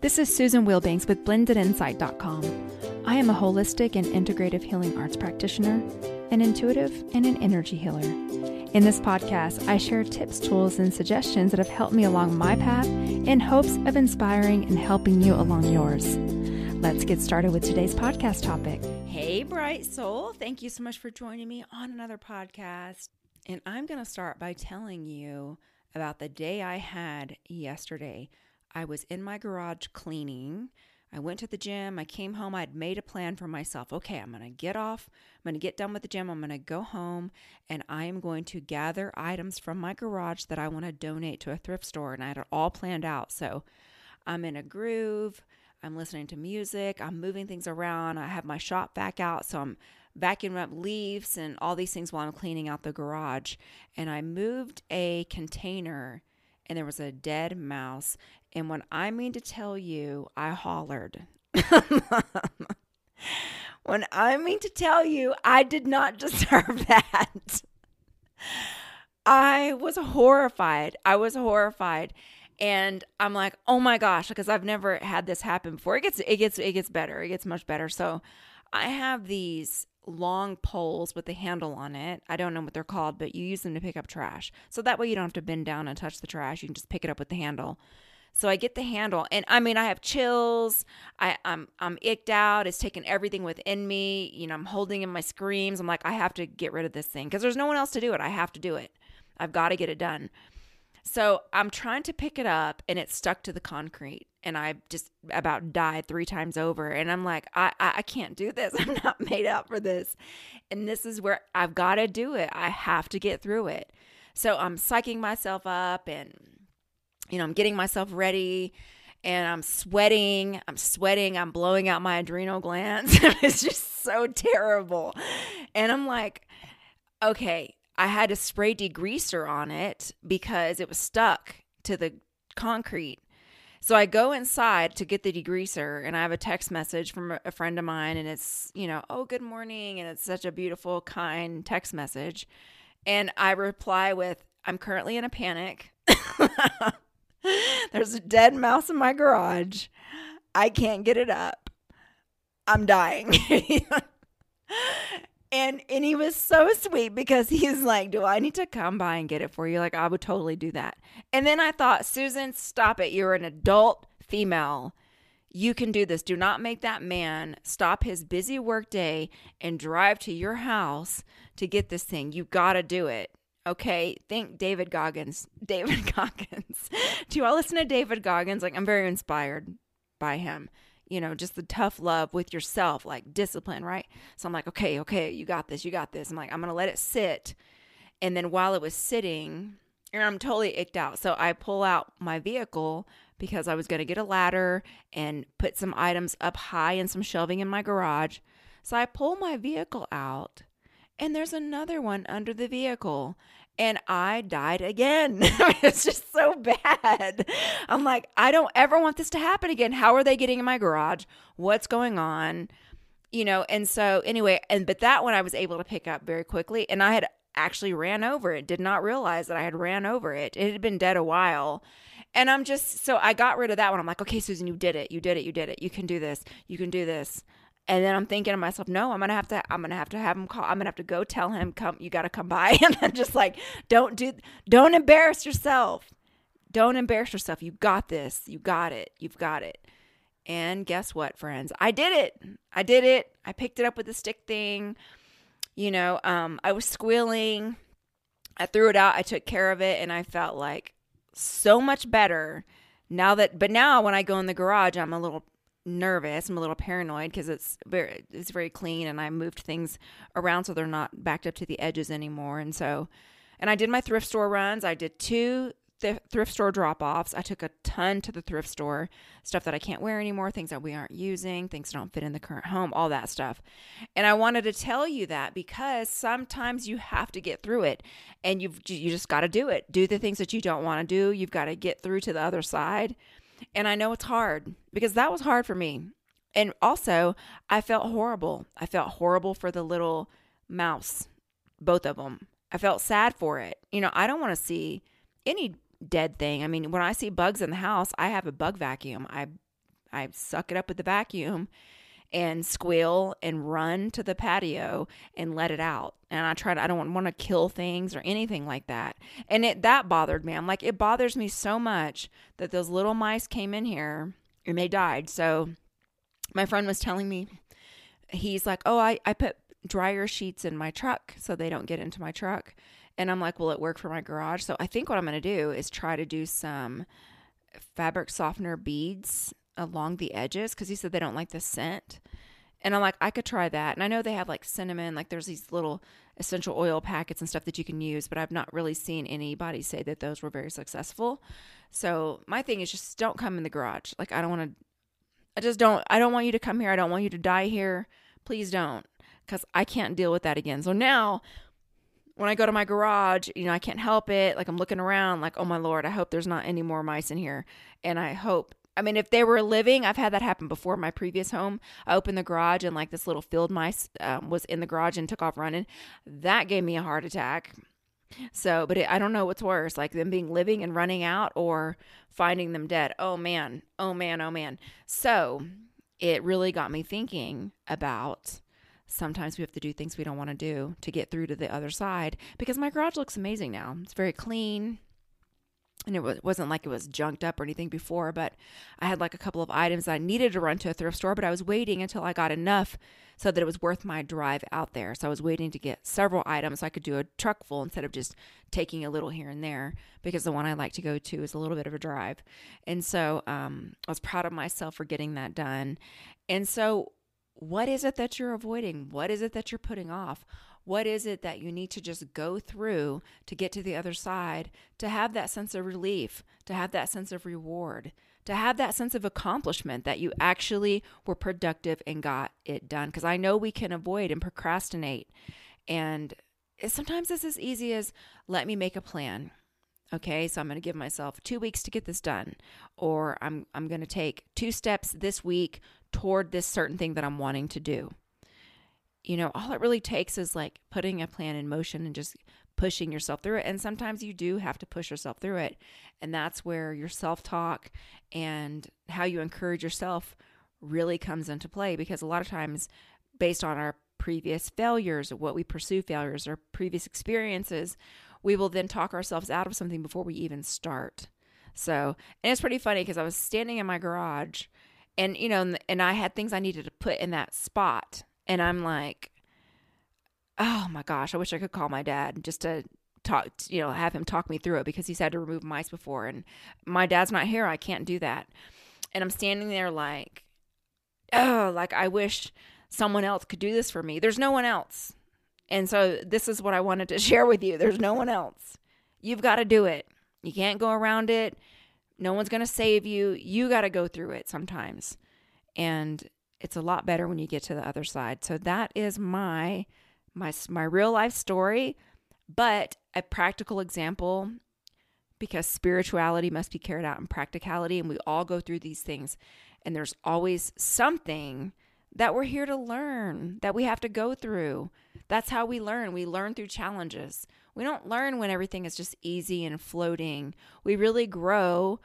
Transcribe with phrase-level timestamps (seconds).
[0.00, 2.70] This is Susan Wilbanks with blendedinsight.com.
[3.04, 5.82] I am a holistic and integrative healing arts practitioner,
[6.30, 8.02] an intuitive, and an energy healer.
[8.02, 12.54] In this podcast, I share tips, tools, and suggestions that have helped me along my
[12.54, 16.16] path in hopes of inspiring and helping you along yours.
[16.76, 18.80] Let's get started with today's podcast topic.
[19.08, 20.32] Hey, bright soul.
[20.32, 23.08] Thank you so much for joining me on another podcast.
[23.46, 25.58] And I'm going to start by telling you
[25.92, 28.30] about the day I had yesterday.
[28.74, 30.70] I was in my garage cleaning.
[31.12, 31.98] I went to the gym.
[31.98, 32.54] I came home.
[32.54, 33.92] I'd made a plan for myself.
[33.92, 35.08] Okay, I'm going to get off.
[35.36, 36.28] I'm going to get done with the gym.
[36.28, 37.30] I'm going to go home
[37.68, 41.40] and I am going to gather items from my garage that I want to donate
[41.40, 42.12] to a thrift store.
[42.12, 43.32] And I had it all planned out.
[43.32, 43.64] So
[44.26, 45.42] I'm in a groove.
[45.82, 47.00] I'm listening to music.
[47.00, 48.18] I'm moving things around.
[48.18, 49.46] I have my shop vac out.
[49.46, 49.76] So I'm
[50.18, 53.56] vacuuming up leaves and all these things while I'm cleaning out the garage.
[53.96, 56.22] And I moved a container
[56.68, 58.16] and there was a dead mouse
[58.52, 61.26] and when I mean to tell you, I hollered.
[63.84, 67.62] when I mean to tell you, I did not deserve that.
[69.26, 70.96] I was horrified.
[71.04, 72.14] I was horrified.
[72.60, 75.96] And I'm like, "Oh my gosh, because I've never had this happen before.
[75.96, 77.22] It gets it gets it gets better.
[77.22, 78.20] It gets much better." So,
[78.72, 82.22] I have these long poles with the handle on it.
[82.28, 84.50] I don't know what they're called, but you use them to pick up trash.
[84.70, 86.62] So that way you don't have to bend down and touch the trash.
[86.62, 87.78] You can just pick it up with the handle.
[88.32, 90.84] So I get the handle, and I mean, I have chills.
[91.18, 92.66] I, I'm I'm icked out.
[92.66, 94.30] It's taken everything within me.
[94.34, 95.80] You know, I'm holding in my screams.
[95.80, 97.90] I'm like, I have to get rid of this thing because there's no one else
[97.92, 98.20] to do it.
[98.20, 98.92] I have to do it.
[99.38, 100.30] I've got to get it done.
[101.02, 104.74] So I'm trying to pick it up, and it's stuck to the concrete, and I
[104.88, 106.90] just about died three times over.
[106.90, 108.74] And I'm like, I I, I can't do this.
[108.78, 110.16] I'm not made up for this.
[110.70, 112.50] And this is where I've got to do it.
[112.52, 113.92] I have to get through it.
[114.34, 116.32] So I'm psyching myself up and
[117.30, 118.72] you know, I'm getting myself ready
[119.24, 120.60] and I'm sweating.
[120.68, 121.36] I'm sweating.
[121.36, 123.18] I'm blowing out my adrenal glands.
[123.42, 125.14] it's just so terrible.
[125.74, 126.46] And I'm like,
[127.22, 132.14] okay, I had to spray degreaser on it because it was stuck to the
[132.54, 133.18] concrete.
[133.80, 137.38] So I go inside to get the degreaser and I have a text message from
[137.44, 140.00] a friend of mine and it's, you know, oh, good morning.
[140.00, 142.46] And it's such a beautiful, kind text message.
[143.06, 145.92] And I reply with, I'm currently in a panic.
[147.92, 149.86] There's a dead mouse in my garage.
[150.54, 151.70] I can't get it up.
[152.66, 153.34] I'm dying.
[155.52, 159.16] and and he was so sweet because he's like, "Do I need to come by
[159.16, 160.98] and get it for you?" Like I would totally do that.
[161.32, 163.12] And then I thought, "Susan, stop it.
[163.12, 164.94] You're an adult female.
[165.50, 166.22] You can do this.
[166.22, 171.24] Do not make that man stop his busy work day and drive to your house
[171.56, 172.32] to get this thing.
[172.32, 173.30] You got to do it."
[173.68, 175.46] Okay, think David Goggins.
[175.64, 176.88] David Goggins.
[177.28, 178.62] Do you all listen to David Goggins?
[178.62, 179.74] Like, I'm very inspired
[180.18, 180.70] by him.
[181.08, 184.06] You know, just the tough love with yourself, like discipline, right?
[184.36, 186.30] So I'm like, okay, okay, you got this, you got this.
[186.30, 187.54] I'm like, I'm going to let it sit.
[188.20, 189.76] And then while it was sitting,
[190.12, 191.18] and I'm totally icked out.
[191.18, 193.06] So I pull out my vehicle
[193.38, 197.10] because I was going to get a ladder and put some items up high and
[197.10, 198.38] some shelving in my garage.
[198.82, 200.62] So I pull my vehicle out
[201.18, 203.36] and there's another one under the vehicle
[203.78, 205.38] and I died again.
[205.40, 207.48] it's just so bad.
[207.88, 209.92] I'm like, I don't ever want this to happen again.
[209.92, 211.24] How are they getting in my garage?
[211.56, 212.68] What's going on?
[213.30, 216.24] You know, and so anyway, and but that one I was able to pick up
[216.24, 218.66] very quickly and I had actually ran over it.
[218.66, 220.56] Did not realize that I had ran over it.
[220.56, 221.82] It had been dead a while.
[222.34, 224.00] And I'm just so I got rid of that one.
[224.00, 225.12] I'm like, okay, Susan, you did it.
[225.12, 225.44] You did it.
[225.44, 225.82] You did it.
[225.82, 226.42] You can do this.
[226.66, 227.44] You can do this.
[227.88, 230.18] And then I'm thinking to myself, no, I'm gonna have to, I'm gonna have to
[230.18, 230.62] have him call.
[230.62, 232.78] I'm gonna have to go tell him, come, you got to come by.
[232.84, 233.56] And I'm just like,
[233.88, 234.34] don't do,
[234.68, 236.10] don't embarrass yourself.
[236.70, 237.62] Don't embarrass yourself.
[237.62, 238.42] You got this.
[238.46, 239.12] You got it.
[239.18, 239.78] You've got it.
[240.46, 241.72] And guess what, friends?
[241.78, 242.42] I did it.
[242.72, 243.30] I did it.
[243.44, 244.96] I picked it up with the stick thing.
[245.74, 247.76] You know, um, I was squealing.
[248.56, 249.14] I threw it out.
[249.14, 250.94] I took care of it, and I felt like
[251.32, 252.64] so much better
[253.08, 253.58] now that.
[253.58, 255.44] But now, when I go in the garage, I'm a little
[255.88, 256.48] nervous.
[256.48, 259.98] I'm a little paranoid because it's very it's very clean and I moved things
[260.36, 262.60] around so they're not backed up to the edges anymore.
[262.60, 263.08] And so,
[263.58, 264.84] and I did my thrift store runs.
[264.84, 267.34] I did two th- thrift store drop offs.
[267.34, 269.08] I took a ton to the thrift store,
[269.42, 272.22] stuff that I can't wear anymore, things that we aren't using, things that don't fit
[272.22, 273.60] in the current home, all that stuff.
[274.14, 278.02] And I wanted to tell you that because sometimes you have to get through it
[278.44, 279.90] and you've you just got to do it.
[279.90, 281.32] Do the things that you don't want to do.
[281.32, 283.16] You've got to get through to the other side
[283.74, 286.08] and I know it's hard because that was hard for me.
[286.54, 287.36] And also,
[287.68, 288.66] I felt horrible.
[288.76, 290.28] I felt horrible for the little
[290.68, 291.28] mouse,
[291.80, 292.46] both of them.
[292.72, 293.78] I felt sad for it.
[293.92, 295.02] You know, I don't want to see
[295.46, 295.74] any
[296.06, 296.62] dead thing.
[296.62, 299.26] I mean, when I see bugs in the house, I have a bug vacuum.
[299.30, 299.46] I
[300.12, 301.68] I suck it up with the vacuum
[302.32, 306.14] and squeal and run to the patio and let it out.
[306.30, 309.16] And I try to, I don't want to kill things or anything like that.
[309.48, 310.52] And it, that bothered me.
[310.52, 314.34] I'm like, it bothers me so much that those little mice came in here
[314.66, 315.30] and they died.
[315.30, 315.70] So
[316.54, 317.48] my friend was telling me,
[318.28, 322.00] he's like, oh, I, I put dryer sheets in my truck so they don't get
[322.00, 322.74] into my truck.
[323.16, 324.62] And I'm like, will it work for my garage?
[324.62, 327.06] So I think what I'm going to do is try to do some
[327.96, 332.20] fabric softener beads along the edges because he said they don't like the scent.
[332.82, 333.96] And I'm like, I could try that.
[333.96, 336.02] And I know they have like cinnamon, like there's these little
[336.36, 339.82] essential oil packets and stuff that you can use, but I've not really seen anybody
[339.82, 341.42] say that those were very successful.
[341.90, 344.12] So my thing is just don't come in the garage.
[344.18, 344.84] Like I don't want to,
[345.56, 346.90] I just don't, I don't want you to come here.
[346.90, 348.06] I don't want you to die here.
[348.44, 349.04] Please don't,
[349.44, 350.82] because I can't deal with that again.
[350.82, 351.42] So now
[352.36, 354.56] when I go to my garage, you know, I can't help it.
[354.56, 357.32] Like I'm looking around, like, oh my Lord, I hope there's not any more mice
[357.32, 357.66] in here.
[358.04, 360.96] And I hope I mean, if they were living, I've had that happen before.
[360.96, 364.64] My previous home, I opened the garage and like this little field mice um, was
[364.64, 365.86] in the garage and took off running.
[366.26, 367.74] That gave me a heart attack.
[368.52, 371.52] So, but it, I don't know what's worse, like them being living and running out
[371.54, 371.96] or
[372.28, 373.14] finding them dead.
[373.18, 374.78] Oh man, oh man, oh man.
[375.06, 375.62] So
[376.18, 378.60] it really got me thinking about
[379.06, 381.56] sometimes we have to do things we don't want to do to get through to
[381.56, 383.96] the other side because my garage looks amazing now.
[384.02, 384.98] It's very clean
[386.08, 388.54] and it wasn't like it was junked up or anything before, but
[388.98, 391.18] I had like a couple of items that I needed to run to a thrift
[391.18, 392.98] store, but I was waiting until I got enough
[393.36, 395.14] so that it was worth my drive out there.
[395.14, 397.82] So I was waiting to get several items so I could do a truck full
[397.82, 398.34] instead of just
[398.72, 401.54] taking a little here and there because the one I like to go to is
[401.54, 402.42] a little bit of a drive.
[402.86, 405.98] And so um, I was proud of myself for getting that done.
[406.48, 407.12] And so,
[407.54, 409.08] what is it that you're avoiding?
[409.10, 410.44] What is it that you're putting off?
[410.88, 414.14] What is it that you need to just go through to get to the other
[414.14, 418.10] side, to have that sense of relief, to have that sense of reward,
[418.46, 423.10] to have that sense of accomplishment that you actually were productive and got it done?
[423.10, 425.28] Because I know we can avoid and procrastinate.
[425.86, 426.32] And
[426.86, 428.14] sometimes it's as easy as
[428.46, 429.50] let me make a plan.
[430.14, 432.54] Okay, so I'm going to give myself two weeks to get this done,
[432.96, 435.82] or I'm I'm going to take two steps this week
[436.12, 438.10] toward this certain thing that I'm wanting to do
[439.24, 442.36] you know, all it really takes is like putting a plan in motion and just
[442.76, 443.66] pushing yourself through it.
[443.66, 445.76] And sometimes you do have to push yourself through it.
[446.22, 447.90] And that's where your self talk
[448.32, 450.36] and how you encourage yourself
[450.80, 452.88] really comes into play because a lot of times,
[453.38, 457.96] based on our previous failures or what we pursue failures or previous experiences,
[458.42, 461.28] we will then talk ourselves out of something before we even start.
[461.74, 464.64] So, and it's pretty funny because I was standing in my garage
[465.16, 468.62] and, you know, and I had things I needed to put in that spot and
[468.62, 469.30] I'm like,
[470.58, 472.84] oh my gosh, I wish I could call my dad just to
[473.22, 475.88] talk, you know, have him talk me through it because he's had to remove mice
[475.88, 476.26] before.
[476.26, 476.44] And
[476.86, 477.66] my dad's not here.
[477.66, 478.48] I can't do that.
[479.12, 480.44] And I'm standing there like,
[481.32, 482.52] oh, like I wish
[482.88, 484.18] someone else could do this for me.
[484.18, 485.12] There's no one else.
[485.68, 487.78] And so this is what I wanted to share with you.
[487.78, 488.78] There's no one else.
[489.20, 490.06] You've got to do it.
[490.42, 491.58] You can't go around it.
[492.18, 493.30] No one's going to save you.
[493.30, 495.18] You got to go through it sometimes.
[495.76, 496.28] And
[496.60, 498.44] it's a lot better when you get to the other side.
[498.44, 499.86] So that is my
[500.34, 501.96] my my real life story,
[502.54, 504.50] but a practical example
[505.38, 509.36] because spirituality must be carried out in practicality and we all go through these things
[509.82, 511.72] and there's always something
[512.14, 514.90] that we're here to learn that we have to go through.
[515.28, 516.12] That's how we learn.
[516.12, 517.46] We learn through challenges.
[517.74, 520.54] We don't learn when everything is just easy and floating.
[520.82, 522.00] We really grow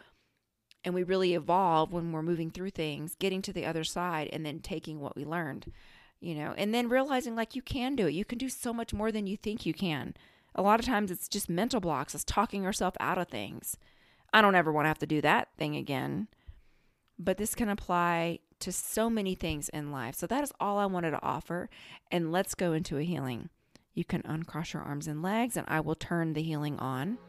[0.84, 4.46] and we really evolve when we're moving through things, getting to the other side and
[4.46, 5.72] then taking what we learned,
[6.20, 8.14] you know, and then realizing like you can do it.
[8.14, 10.14] You can do so much more than you think you can.
[10.56, 13.78] A lot of times it's just mental blocks, it's talking yourself out of things.
[14.34, 16.28] I don't ever want to have to do that thing again.
[17.20, 20.16] But this can apply to so many things in life.
[20.16, 21.70] So that is all I wanted to offer.
[22.12, 23.50] And let's go into a healing.
[23.94, 27.20] You can uncross your arms and legs, and I will turn the healing on.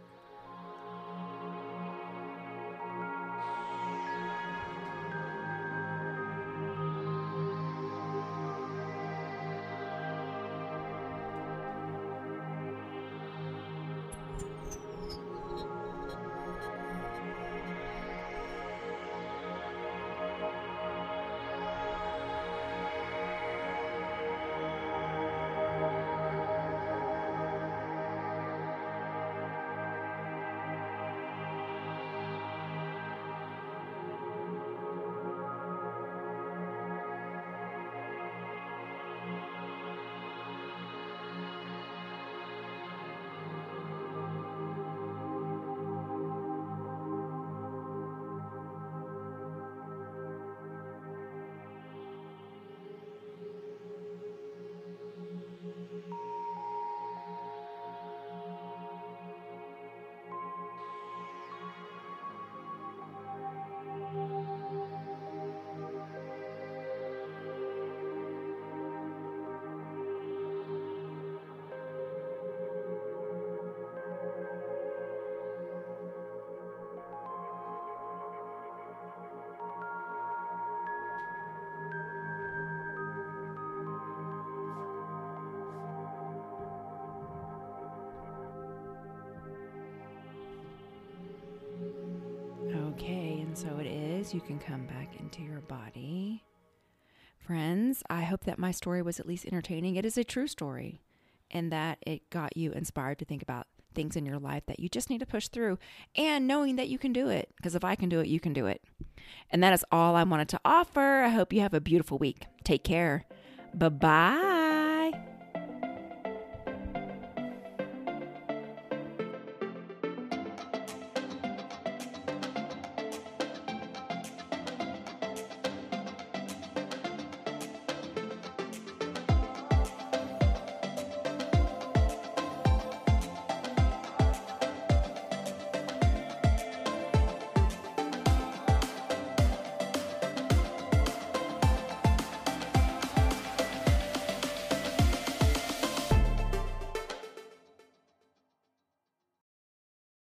[94.33, 96.45] You can come back into your body.
[97.37, 99.97] Friends, I hope that my story was at least entertaining.
[99.97, 101.03] It is a true story
[101.51, 104.89] and that it got you inspired to think about things in your life that you
[104.89, 105.79] just need to push through
[106.17, 107.51] and knowing that you can do it.
[107.57, 108.83] Because if I can do it, you can do it.
[109.51, 111.23] And that is all I wanted to offer.
[111.23, 112.47] I hope you have a beautiful week.
[112.65, 113.25] Take care.
[113.75, 114.54] Bye bye.